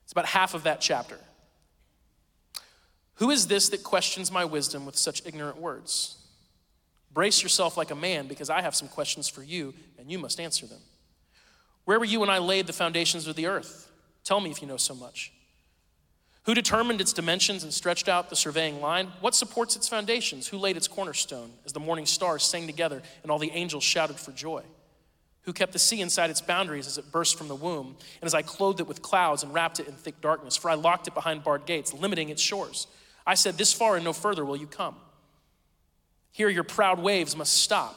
[0.04, 1.17] It's about half of that chapter.
[3.15, 6.17] Who is this that questions my wisdom with such ignorant words?
[7.15, 10.38] Brace yourself like a man, because I have some questions for you, and you must
[10.38, 10.82] answer them.
[11.86, 13.89] Where were you when I laid the foundations of the earth?
[14.25, 15.32] Tell me if you know so much.
[16.43, 19.13] Who determined its dimensions and stretched out the surveying line?
[19.21, 20.49] What supports its foundations?
[20.49, 24.17] Who laid its cornerstone as the morning stars sang together and all the angels shouted
[24.17, 24.63] for joy?
[25.43, 28.34] Who kept the sea inside its boundaries as it burst from the womb, and as
[28.34, 30.58] I clothed it with clouds and wrapped it in thick darkness?
[30.58, 32.88] For I locked it behind barred gates, limiting its shores.
[33.25, 34.95] I said, This far and no further will you come.
[36.36, 37.95] Here, your proud waves must stop.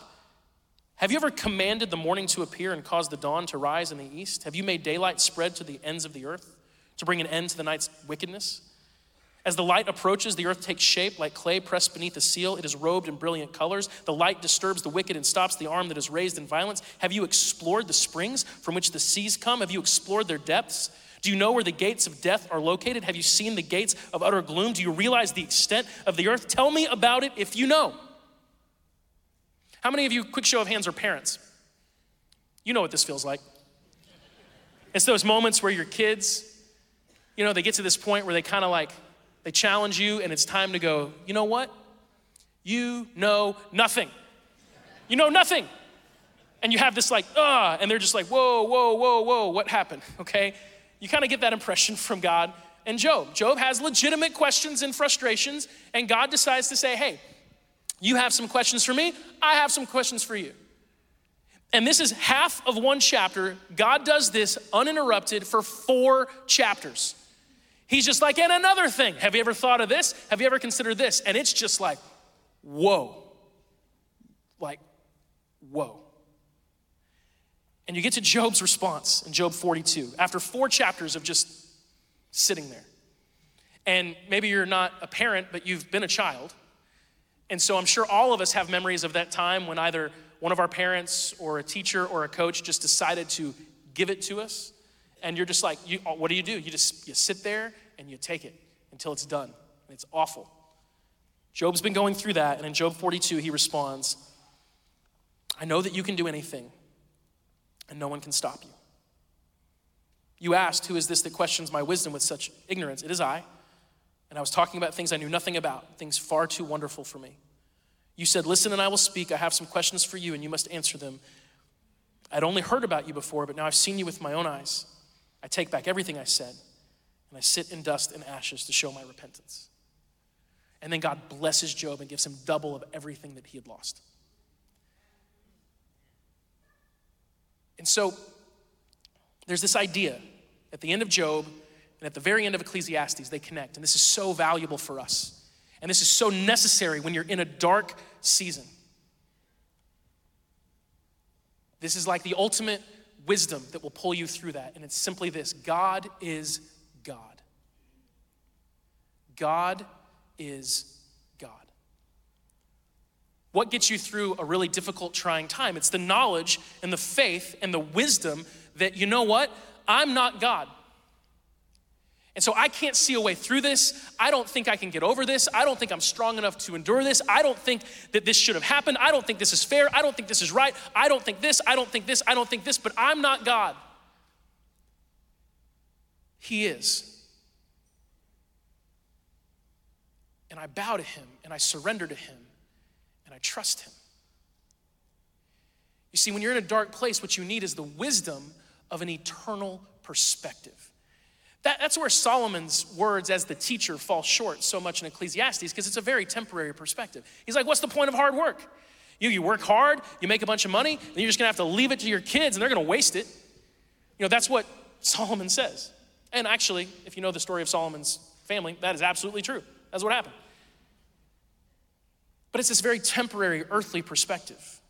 [0.95, 3.99] Have you ever commanded the morning to appear and caused the dawn to rise in
[3.99, 4.45] the east?
[4.45, 6.55] Have you made daylight spread to the ends of the earth
[6.99, 8.61] to bring an end to the night's wickedness?
[9.45, 12.55] As the light approaches, the earth takes shape like clay pressed beneath a seal.
[12.55, 13.89] It is robed in brilliant colors.
[14.05, 16.81] The light disturbs the wicked and stops the arm that is raised in violence.
[16.99, 19.63] Have you explored the springs from which the seas come?
[19.63, 20.93] Have you explored their depths?
[21.23, 23.03] Do you know where the gates of death are located?
[23.03, 24.75] Have you seen the gates of utter gloom?
[24.75, 26.47] Do you realize the extent of the earth?
[26.47, 27.95] Tell me about it if you know.
[29.81, 31.39] How many of you, quick show of hands, are parents?
[32.65, 33.41] You know what this feels like.
[34.95, 36.45] It's those moments where your kids,
[37.37, 38.91] you know, they get to this point where they kind of like,
[39.45, 41.73] they challenge you and it's time to go, you know what?
[42.65, 44.11] You know nothing.
[45.09, 45.67] You know nothing.
[46.63, 49.69] And you have this like, ah, and they're just like, whoa, whoa, whoa, whoa, what
[49.69, 50.03] happened?
[50.21, 50.55] Okay?
[51.01, 52.53] You kind of get that impression from God
[52.85, 53.35] and Job.
[53.35, 57.21] Job has legitimate questions and frustrations, and God decides to say, hey,
[58.01, 60.53] you have some questions for me, I have some questions for you.
[61.73, 63.57] And this is half of one chapter.
[63.77, 67.15] God does this uninterrupted for four chapters.
[67.87, 69.15] He's just like, and another thing.
[69.17, 70.15] Have you ever thought of this?
[70.31, 71.21] Have you ever considered this?
[71.21, 71.99] And it's just like,
[72.63, 73.23] whoa.
[74.61, 74.81] Like,
[75.71, 76.01] whoa.
[77.87, 81.49] And you get to Job's response in Job 42 after four chapters of just
[82.31, 82.85] sitting there.
[83.87, 86.55] And maybe you're not a parent, but you've been a child.
[87.51, 90.53] And so I'm sure all of us have memories of that time when either one
[90.53, 93.55] of our parents or a teacher or a coach just decided to
[93.95, 94.73] give it to us.
[95.23, 96.59] And you're just like, you, what do you do?
[96.59, 98.55] You just you sit there and you take it
[98.93, 99.53] until it's done.
[99.89, 100.51] And it's awful.
[101.53, 102.59] Job's been going through that.
[102.59, 104.17] And in Job 42, he responds,
[105.61, 106.71] I know that you can do anything,
[107.91, 108.71] and no one can stop you.
[110.39, 113.03] You asked, Who is this that questions my wisdom with such ignorance?
[113.03, 113.43] It is I.
[114.31, 117.19] And I was talking about things I knew nothing about, things far too wonderful for
[117.19, 117.37] me.
[118.17, 119.33] You said, Listen, and I will speak.
[119.33, 121.21] I have some questions for you, and you must answer them.
[122.31, 124.87] I'd only heard about you before, but now I've seen you with my own eyes.
[125.43, 126.55] I take back everything I said,
[127.31, 129.69] and I sit in dust and ashes to show my repentance.
[130.83, 134.01] And then God blesses Job and gives him double of everything that he had lost.
[137.79, 138.15] And so
[139.47, 140.21] there's this idea
[140.73, 141.47] at the end of Job
[142.01, 143.77] and at the very end of Ecclesiastes, they connect.
[143.77, 145.35] And this is so valuable for us.
[145.83, 148.65] And this is so necessary when you're in a dark season.
[151.81, 152.83] This is like the ultimate
[153.27, 154.73] wisdom that will pull you through that.
[154.75, 156.61] And it's simply this God is
[157.05, 157.43] God.
[159.37, 159.85] God
[160.39, 160.99] is
[161.41, 161.51] God.
[163.53, 165.77] What gets you through a really difficult, trying time?
[165.77, 168.45] It's the knowledge and the faith and the wisdom
[168.77, 169.51] that, you know what?
[169.87, 170.69] I'm not God.
[172.39, 174.13] And so I can't see a way through this.
[174.17, 175.49] I don't think I can get over this.
[175.53, 177.21] I don't think I'm strong enough to endure this.
[177.29, 178.97] I don't think that this should have happened.
[179.01, 179.89] I don't think this is fair.
[179.93, 180.73] I don't think this is right.
[180.95, 181.61] I don't think this.
[181.67, 182.23] I don't think this.
[182.29, 182.79] I don't think this.
[182.79, 183.75] But I'm not God.
[186.39, 187.21] He is.
[190.53, 192.37] And I bow to Him and I surrender to Him
[193.27, 193.93] and I trust Him.
[196.13, 198.55] You see, when you're in a dark place, what you need is the wisdom
[198.93, 200.88] of an eternal perspective.
[201.65, 205.87] That, that's where Solomon's words as the teacher fall short so much in Ecclesiastes because
[205.87, 207.25] it's a very temporary perspective.
[207.47, 208.63] He's like, What's the point of hard work?
[209.19, 211.57] You, you work hard, you make a bunch of money, and you're just gonna have
[211.57, 213.27] to leave it to your kids and they're gonna waste it.
[214.19, 214.67] You know, that's what
[215.01, 215.91] Solomon says.
[216.33, 219.63] And actually, if you know the story of Solomon's family, that is absolutely true.
[219.91, 220.35] That's what happened.
[222.53, 224.81] But it's this very temporary earthly perspective.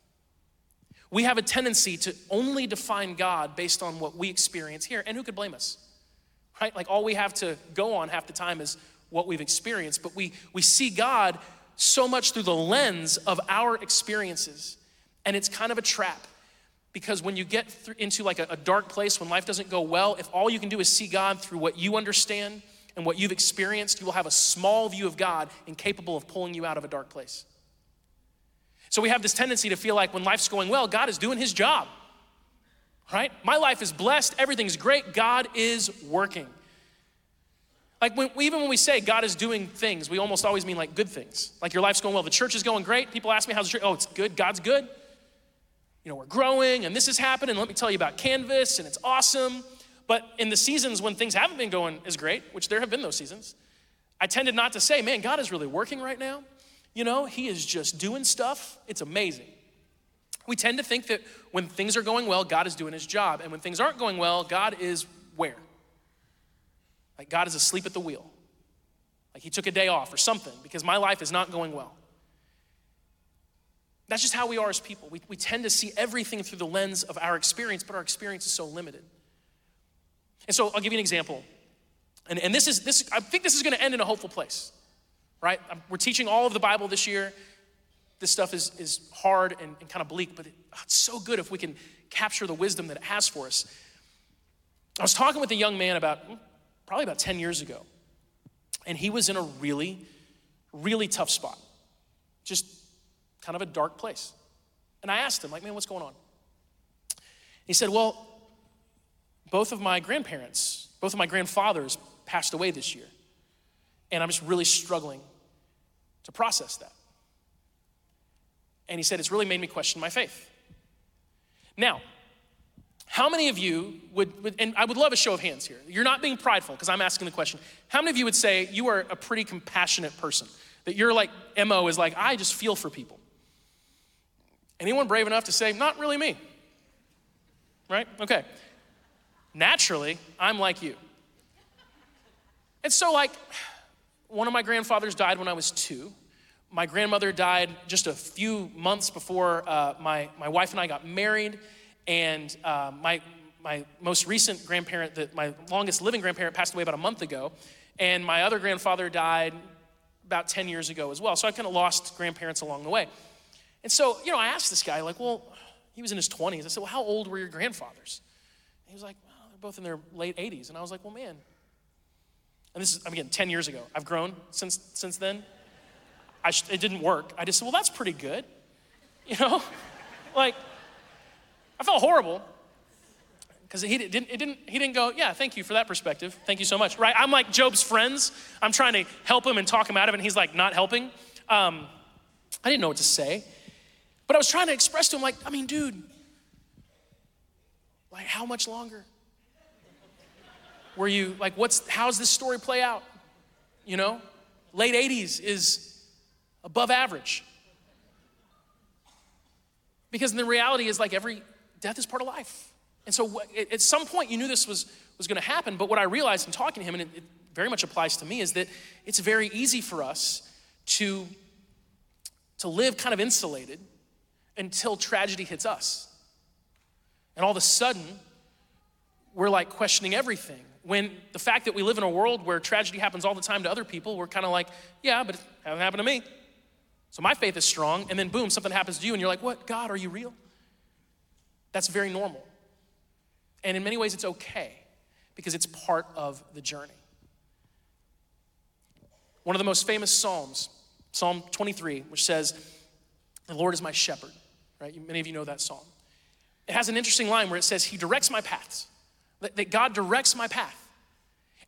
[1.10, 5.16] We have a tendency to only define God based on what we experience here, and
[5.16, 5.78] who could blame us?
[6.60, 6.74] Right?
[6.74, 8.76] Like all we have to go on half the time is
[9.10, 11.38] what we've experienced, but we, we see God
[11.76, 14.76] so much through the lens of our experiences.
[15.24, 16.26] And it's kind of a trap
[16.92, 20.16] because when you get into like a, a dark place, when life doesn't go well,
[20.16, 22.62] if all you can do is see God through what you understand
[22.96, 26.54] and what you've experienced, you will have a small view of God incapable of pulling
[26.54, 27.44] you out of a dark place.
[28.90, 31.38] So we have this tendency to feel like when life's going well, God is doing
[31.38, 31.88] his job
[33.12, 33.32] right?
[33.44, 36.46] My life is blessed, everything's great, God is working.
[38.00, 40.94] Like when, even when we say God is doing things, we almost always mean like
[40.94, 41.52] good things.
[41.60, 43.10] Like your life's going well, the church is going great.
[43.10, 43.82] People ask me how's the church?
[43.84, 44.36] Oh, it's good.
[44.36, 44.86] God's good.
[46.04, 47.56] You know, we're growing, and this is happening.
[47.56, 49.64] Let me tell you about Canvas, and it's awesome.
[50.06, 53.02] But in the seasons when things haven't been going as great, which there have been
[53.02, 53.56] those seasons,
[54.20, 56.44] I tended not to say, "Man, God is really working right now."
[56.94, 58.78] You know, He is just doing stuff.
[58.86, 59.46] It's amazing.
[60.48, 61.20] We tend to think that
[61.52, 63.42] when things are going well, God is doing his job.
[63.42, 65.06] And when things aren't going well, God is
[65.36, 65.56] where?
[67.18, 68.24] Like God is asleep at the wheel.
[69.34, 71.94] Like he took a day off or something because my life is not going well.
[74.08, 75.08] That's just how we are as people.
[75.10, 78.46] We, we tend to see everything through the lens of our experience, but our experience
[78.46, 79.02] is so limited.
[80.46, 81.44] And so I'll give you an example.
[82.26, 84.30] And, and this is this I think this is going to end in a hopeful
[84.30, 84.72] place.
[85.42, 85.60] Right?
[85.90, 87.34] We're teaching all of the Bible this year
[88.20, 91.20] this stuff is, is hard and, and kind of bleak, but it, oh, it's so
[91.20, 91.76] good if we can
[92.10, 93.66] capture the wisdom that it has for us.
[94.98, 96.34] I was talking with a young man about hmm,
[96.86, 97.82] probably about 10 years ago,
[98.86, 100.04] and he was in a really,
[100.72, 101.58] really tough spot,
[102.44, 102.66] just
[103.40, 104.32] kind of a dark place.
[105.02, 106.14] And I asked him, like, man, what's going on?
[107.66, 108.26] He said, well,
[109.50, 113.06] both of my grandparents, both of my grandfathers passed away this year,
[114.10, 115.20] and I'm just really struggling
[116.24, 116.92] to process that.
[118.88, 120.48] And he said, It's really made me question my faith.
[121.76, 122.00] Now,
[123.06, 125.78] how many of you would, and I would love a show of hands here.
[125.88, 127.58] You're not being prideful because I'm asking the question.
[127.88, 130.46] How many of you would say you are a pretty compassionate person?
[130.84, 131.30] That your like
[131.66, 133.18] MO is like, I just feel for people.
[134.78, 136.36] Anyone brave enough to say, not really me?
[137.88, 138.06] Right?
[138.20, 138.44] Okay.
[139.54, 140.94] Naturally, I'm like you.
[142.84, 143.32] And so, like,
[144.28, 146.12] one of my grandfathers died when I was two.
[146.70, 151.06] My grandmother died just a few months before uh, my, my wife and I got
[151.06, 151.58] married.
[152.06, 153.20] And uh, my,
[153.62, 157.52] my most recent grandparent, that my longest living grandparent, passed away about a month ago.
[157.98, 159.54] And my other grandfather died
[160.26, 161.36] about 10 years ago as well.
[161.36, 163.08] So I kind of lost grandparents along the way.
[163.82, 165.42] And so, you know, I asked this guy, like, well,
[165.94, 166.64] he was in his 20s.
[166.64, 168.20] I said, well, how old were your grandfathers?
[168.86, 170.68] And he was like, well, they're both in their late 80s.
[170.68, 171.36] And I was like, well, man.
[172.74, 173.80] And this is, I'm again, 10 years ago.
[173.94, 175.42] I've grown since, since then.
[176.48, 177.34] I sh- it didn't work.
[177.36, 178.44] I just said, well, that's pretty good.
[179.26, 179.62] You know?
[180.34, 180.54] like,
[181.78, 182.40] I felt horrible
[183.64, 186.34] because he didn't, it didn't, he didn't go, yeah, thank you for that perspective.
[186.46, 186.98] Thank you so much.
[186.98, 187.14] Right?
[187.14, 188.32] I'm like Job's friends.
[188.62, 190.72] I'm trying to help him and talk him out of it, and he's like not
[190.72, 191.10] helping.
[191.50, 191.86] Um,
[192.64, 193.44] I didn't know what to say.
[194.26, 196.02] But I was trying to express to him, like, I mean, dude,
[198.10, 199.04] like, how much longer?
[200.96, 203.02] Were you, like, what's, how's this story play out?
[203.84, 204.22] You know?
[204.72, 205.97] Late 80s is
[206.68, 207.42] above average.
[210.12, 211.42] Because the reality is, like, every
[211.80, 212.72] death is part of life.
[213.06, 213.40] And so
[213.72, 215.76] at some point, you knew this was, was going to happen.
[215.76, 218.26] But what I realized in talking to him, and it, it very much applies to
[218.26, 218.68] me, is that
[219.06, 220.42] it's very easy for us
[220.86, 221.26] to,
[222.58, 223.80] to live kind of insulated
[224.56, 226.06] until tragedy hits us.
[227.34, 228.04] And all of a sudden,
[229.34, 230.60] we're like questioning everything.
[230.82, 233.62] When the fact that we live in a world where tragedy happens all the time
[233.62, 234.68] to other people, we're kind of like,
[235.02, 236.22] yeah, but it hasn't happened to me.
[237.10, 239.42] So my faith is strong, and then boom, something happens to you, and you're like,
[239.42, 239.66] what?
[239.66, 240.32] God, are you real?
[241.72, 242.44] That's very normal.
[243.64, 244.72] And in many ways, it's okay
[245.34, 246.92] because it's part of the journey.
[249.44, 250.68] One of the most famous Psalms,
[251.12, 252.54] Psalm 23, which says,
[253.46, 254.32] The Lord is my shepherd,
[254.80, 254.94] right?
[255.06, 255.84] Many of you know that psalm.
[256.66, 258.86] It has an interesting line where it says, He directs my paths,
[259.40, 260.88] that God directs my path.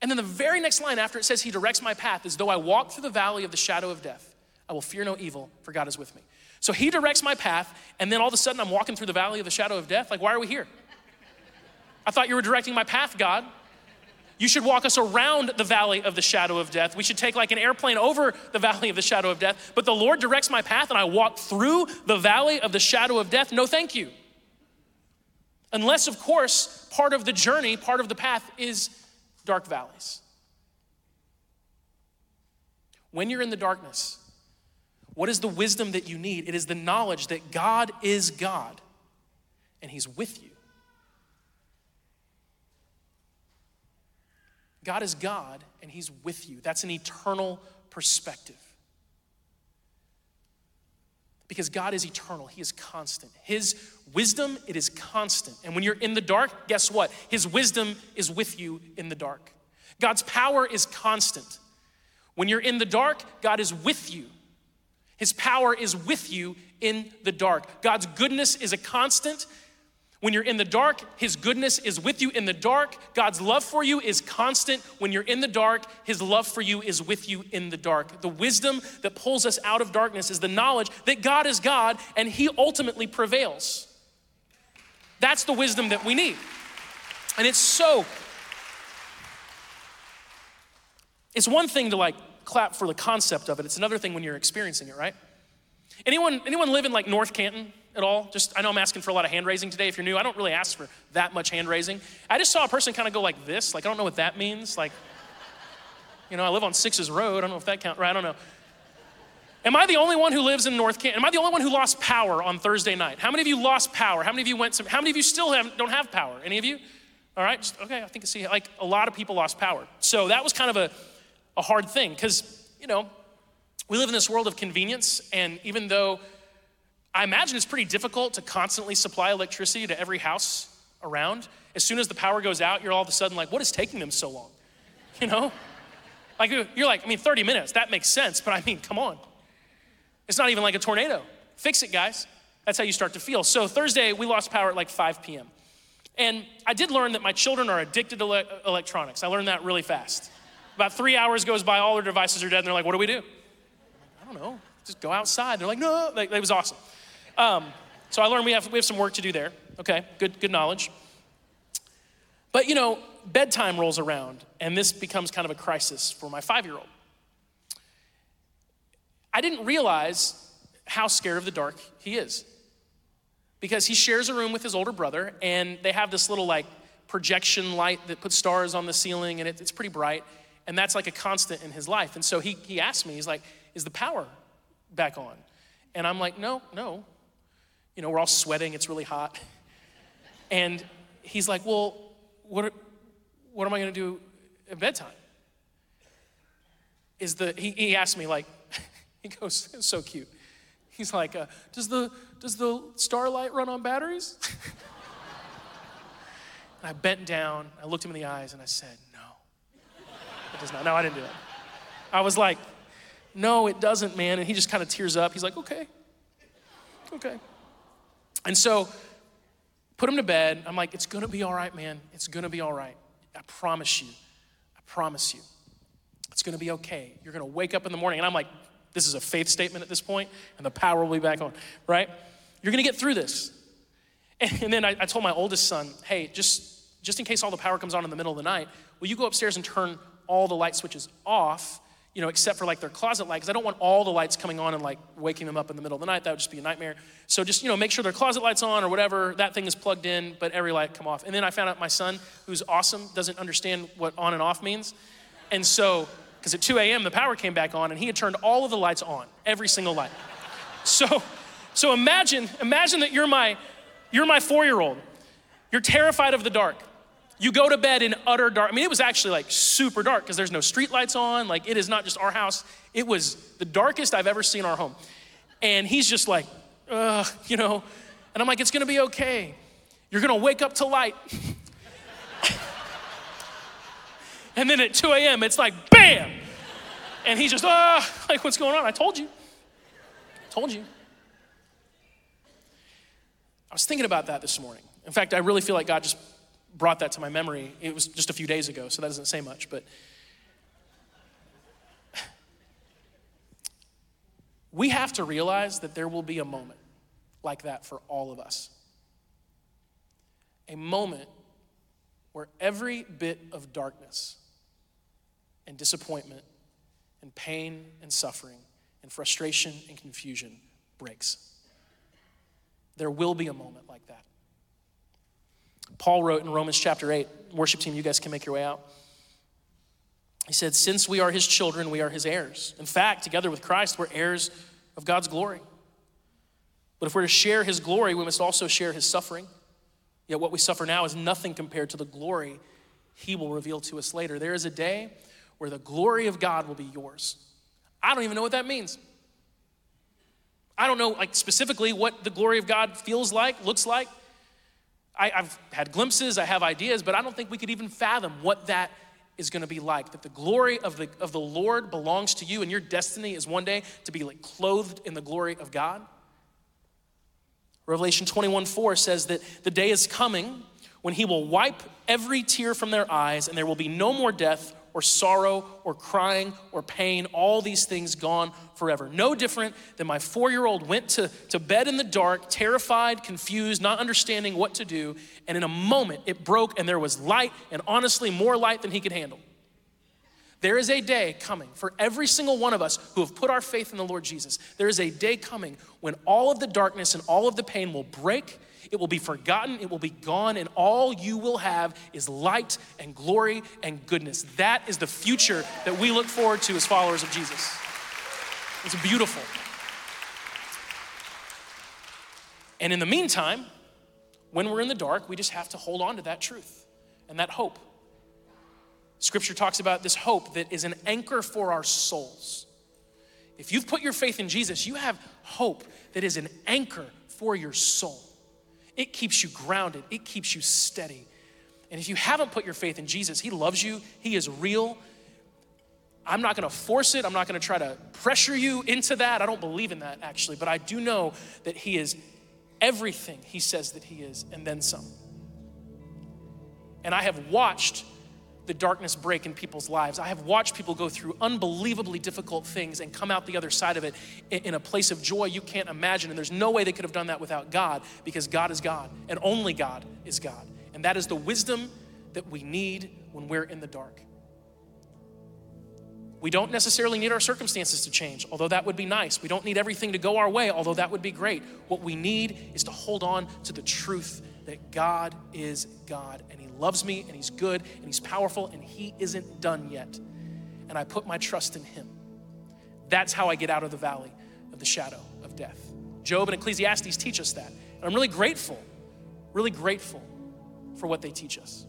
[0.03, 2.48] And then the very next line after it says, He directs my path, is though
[2.48, 4.30] I walk through the valley of the shadow of death,
[4.70, 6.22] I will fear no evil, for God is with me.
[6.61, 9.12] So He directs my path, and then all of a sudden I'm walking through the
[9.12, 10.12] valley of the shadow of death.
[10.12, 10.68] Like, why are we here?
[12.06, 13.44] I thought you were directing my path, God.
[14.38, 16.96] You should walk us around the valley of the shadow of death.
[16.96, 19.72] We should take like an airplane over the valley of the shadow of death.
[19.74, 23.18] But the Lord directs my path and I walk through the valley of the shadow
[23.18, 23.52] of death.
[23.52, 24.09] No, thank you.
[25.74, 28.88] Unless, of course, part of the journey, part of the path is
[29.44, 30.22] dark valleys.
[33.11, 34.19] When you're in the darkness,
[35.20, 36.48] what is the wisdom that you need?
[36.48, 38.80] It is the knowledge that God is God
[39.83, 40.48] and He's with you.
[44.83, 46.61] God is God and He's with you.
[46.62, 48.56] That's an eternal perspective.
[51.48, 53.30] Because God is eternal, He is constant.
[53.42, 53.76] His
[54.14, 55.59] wisdom, it is constant.
[55.64, 57.12] And when you're in the dark, guess what?
[57.28, 59.52] His wisdom is with you in the dark.
[60.00, 61.59] God's power is constant.
[62.37, 64.24] When you're in the dark, God is with you.
[65.20, 67.83] His power is with you in the dark.
[67.83, 69.46] God's goodness is a constant.
[70.20, 72.96] When you're in the dark, His goodness is with you in the dark.
[73.12, 74.83] God's love for you is constant.
[74.98, 78.22] When you're in the dark, His love for you is with you in the dark.
[78.22, 81.98] The wisdom that pulls us out of darkness is the knowledge that God is God
[82.16, 83.88] and He ultimately prevails.
[85.20, 86.37] That's the wisdom that we need.
[87.37, 88.06] And it's so,
[91.35, 94.22] it's one thing to like clap for the concept of it, it's another thing when
[94.22, 95.14] you're experiencing it, right?
[96.07, 97.72] Anyone, anyone live in like North Canton?
[97.96, 98.31] at all?
[98.33, 99.88] Just, I know I'm asking for a lot of hand raising today.
[99.88, 102.00] If you're new, I don't really ask for that much hand raising.
[102.29, 103.74] I just saw a person kind of go like this.
[103.74, 104.79] Like, I don't know what that means.
[104.79, 104.92] Like,
[106.31, 107.38] you know, I live on Sixes Road.
[107.38, 108.11] I don't know if that counts, right?
[108.11, 108.37] I don't know.
[109.64, 111.20] Am I the only one who lives in North Canton?
[111.20, 113.18] Am I the only one who lost power on Thursday night?
[113.18, 114.22] How many of you lost power?
[114.22, 116.40] How many of you went, how many of you still have, don't have power?
[116.42, 116.79] Any of you?
[117.37, 119.87] All right, just, okay, I think I see, like a lot of people lost power.
[119.98, 120.90] So that was kind of a,
[121.57, 123.09] a hard thing because, you know,
[123.89, 126.21] we live in this world of convenience, and even though
[127.15, 130.69] I imagine it's pretty difficult to constantly supply electricity to every house
[131.03, 131.49] around.
[131.75, 133.73] As soon as the power goes out, you're all of a sudden like, what is
[133.73, 134.51] taking them so long?
[135.21, 135.53] You know?
[136.39, 139.19] Like, you're like, I mean, 30 minutes, that makes sense, but I mean, come on.
[140.27, 141.23] It's not even like a tornado.
[141.57, 142.27] Fix it, guys.
[142.65, 143.44] That's how you start to feel.
[143.44, 145.46] So, Thursday, we lost power at like 5 p.m.
[146.17, 149.23] And I did learn that my children are addicted to ele- electronics.
[149.23, 150.31] I learned that really fast.
[150.81, 152.98] About three hours goes by, all their devices are dead, and they're like, what do
[152.98, 153.20] we do?
[154.22, 154.58] I don't know.
[154.87, 155.58] Just go outside.
[155.58, 156.10] They're like, no.
[156.16, 156.78] Like, it was awesome.
[157.37, 157.66] Um,
[158.08, 159.52] so I learned we have, we have some work to do there.
[159.78, 160.90] Okay, good, good knowledge.
[162.50, 166.40] But you know, bedtime rolls around, and this becomes kind of a crisis for my
[166.40, 166.88] five year old.
[169.35, 170.50] I didn't realize
[170.87, 172.46] how scared of the dark he is
[173.60, 176.64] because he shares a room with his older brother, and they have this little like
[177.06, 180.24] projection light that puts stars on the ceiling, and it, it's pretty bright.
[180.71, 182.14] And that's like a constant in his life.
[182.14, 183.42] And so he, he asked me, he's like,
[183.75, 184.25] Is the power
[184.94, 185.33] back on?
[185.96, 187.04] And I'm like, No, no.
[187.96, 189.38] You know, we're all sweating, it's really hot.
[190.52, 190.85] And
[191.23, 191.96] he's like, Well,
[192.44, 192.73] what,
[193.52, 194.21] what am I going to do
[194.71, 195.08] at bedtime?
[197.18, 198.46] Is the, he, he asked me, like,
[199.25, 200.29] he goes, It's so cute.
[200.90, 204.38] He's like, uh, does, the, does the starlight run on batteries?
[206.81, 208.96] and I bent down, I looked him in the eyes, and I said,
[210.85, 211.31] No, I didn't do it.
[212.13, 212.58] I was like,
[213.35, 214.38] No, it doesn't, man.
[214.38, 215.33] And he just kind of tears up.
[215.33, 215.87] He's like, Okay.
[217.13, 217.37] Okay.
[218.44, 218.88] And so,
[219.96, 220.63] put him to bed.
[220.67, 222.00] I'm like, It's gonna be all right, man.
[222.13, 222.96] It's gonna be all right.
[223.35, 224.08] I promise you.
[224.77, 225.40] I promise you.
[226.33, 227.13] It's gonna be okay.
[227.25, 228.19] You're gonna wake up in the morning.
[228.19, 228.46] And I'm like,
[228.92, 231.52] this is a faith statement at this point, and the power will be back on,
[231.87, 232.08] right?
[232.63, 233.52] You're gonna get through this.
[234.40, 237.50] And, and then I, I told my oldest son, hey, just, just in case all
[237.50, 239.65] the power comes on in the middle of the night, will you go upstairs and
[239.65, 239.98] turn
[240.31, 241.81] all the light switches off,
[242.14, 244.37] you know, except for like their closet light, because I don't want all the lights
[244.37, 246.24] coming on and like waking them up in the middle of the night.
[246.24, 246.94] That would just be a nightmare.
[247.26, 249.74] So just, you know, make sure their closet light's on or whatever, that thing is
[249.74, 251.24] plugged in, but every light come off.
[251.24, 254.62] And then I found out my son, who's awesome, doesn't understand what on and off
[254.62, 254.94] means.
[255.50, 256.08] And so
[256.40, 257.02] because at 2 a.m.
[257.02, 259.68] the power came back on and he had turned all of the lights on, every
[259.68, 260.10] single light.
[260.85, 261.22] So,
[261.74, 263.58] so imagine, imagine that you're my,
[264.10, 264.96] you're my four-year-old.
[265.70, 266.76] You're terrified of the dark.
[267.41, 268.71] You go to bed in utter dark.
[268.71, 271.49] I mean, it was actually like super dark because there's no street lights on.
[271.49, 272.63] Like it is not just our house.
[272.95, 274.95] It was the darkest I've ever seen our home.
[275.63, 276.47] And he's just like,
[276.88, 277.83] uh, you know,
[278.35, 279.55] and I'm like, it's gonna be okay.
[280.11, 281.17] You're gonna wake up to light.
[284.57, 286.31] And then at 2 a.m., it's like, bam!
[287.25, 288.85] And he's just, ah, like, what's going on?
[288.85, 289.27] I told you.
[289.27, 290.85] I told you.
[293.71, 294.83] I was thinking about that this morning.
[295.07, 296.17] In fact, I really feel like God just
[296.77, 297.75] brought that to my memory.
[297.81, 299.85] It was just a few days ago, so that doesn't say much, but
[304.73, 306.79] we have to realize that there will be a moment
[307.42, 308.71] like that for all of us.
[310.68, 311.29] A moment
[312.33, 314.37] where every bit of darkness
[315.66, 316.42] and disappointment
[317.23, 318.58] and pain and suffering
[319.02, 320.56] and frustration and confusion
[320.98, 321.50] breaks.
[322.96, 324.23] There will be a moment like that.
[325.99, 328.81] Paul wrote in Romans chapter 8, worship team, you guys can make your way out.
[330.47, 332.75] He said, Since we are his children, we are his heirs.
[332.79, 334.51] In fact, together with Christ, we're heirs
[334.97, 335.61] of God's glory.
[336.99, 339.47] But if we're to share his glory, we must also share his suffering.
[340.29, 342.61] Yet what we suffer now is nothing compared to the glory
[343.15, 344.38] he will reveal to us later.
[344.38, 345.11] There is a day
[345.59, 347.37] where the glory of God will be yours.
[348.03, 348.99] I don't even know what that means.
[350.77, 354.09] I don't know, like specifically, what the glory of God feels like, looks like.
[355.21, 358.33] I, have had glimpses, I have ideas, but I don't think we could even fathom
[358.42, 358.90] what that
[359.37, 360.12] is going to be like.
[360.12, 363.46] That the glory of the, of the Lord belongs to you, and your destiny is
[363.46, 366.00] one day to be like clothed in the glory of God.
[367.87, 370.62] Revelation 21 4 says that the day is coming
[371.02, 374.33] when he will wipe every tear from their eyes, and there will be no more
[374.33, 379.09] death or sorrow or crying or pain, all these things gone forever.
[379.13, 383.23] No different than my four year old went to, to bed in the dark, terrified,
[383.23, 385.17] confused, not understanding what to do,
[385.47, 388.91] and in a moment it broke and there was light, and honestly, more light than
[388.91, 389.38] he could handle.
[390.61, 393.63] There is a day coming for every single one of us who have put our
[393.63, 394.59] faith in the Lord Jesus.
[394.77, 397.93] There is a day coming when all of the darkness and all of the pain
[397.93, 398.59] will break
[398.90, 402.78] it will be forgotten, it will be gone, and all you will have is light
[402.98, 404.42] and glory and goodness.
[404.56, 407.76] That is the future that we look forward to as followers of Jesus.
[408.85, 409.42] It's beautiful.
[412.81, 413.66] And in the meantime,
[414.52, 416.87] when we're in the dark, we just have to hold on to that truth
[417.28, 417.78] and that hope.
[419.18, 422.66] Scripture talks about this hope that is an anchor for our souls.
[423.58, 427.54] If you've put your faith in Jesus, you have hope that is an anchor for
[427.54, 428.18] your soul.
[429.01, 431.27] It keeps you grounded, it keeps you steady.
[431.90, 434.98] And if you haven't put your faith in Jesus, He loves you, He is real.
[436.27, 439.40] I'm not gonna force it, I'm not gonna try to pressure you into that.
[439.40, 441.33] I don't believe in that actually, but I do know
[441.65, 442.15] that He is
[442.83, 445.07] everything He says that He is, and then some.
[447.03, 448.05] And I have watched
[448.71, 450.21] the darkness break in people's lives.
[450.21, 453.96] I have watched people go through unbelievably difficult things and come out the other side
[453.96, 454.14] of it
[454.48, 456.31] in a place of joy you can't imagine.
[456.31, 459.10] And there's no way they could have done that without God because God is God
[459.29, 460.64] and only God is God.
[460.94, 461.90] And that is the wisdom
[462.35, 464.23] that we need when we're in the dark.
[466.40, 469.42] We don't necessarily need our circumstances to change, although that would be nice.
[469.42, 471.64] We don't need everything to go our way, although that would be great.
[471.88, 476.60] What we need is to hold on to the truth that God is God and
[476.60, 480.16] He loves me and He's good and He's powerful and He isn't done yet.
[480.88, 482.08] and I put my trust in Him.
[483.08, 484.31] That's how I get out of the valley
[484.73, 485.77] of the shadow of death.
[486.23, 487.66] Job and Ecclesiastes teach us that.
[487.68, 488.81] And I'm really grateful,
[489.52, 490.23] really grateful
[490.94, 491.85] for what they teach us.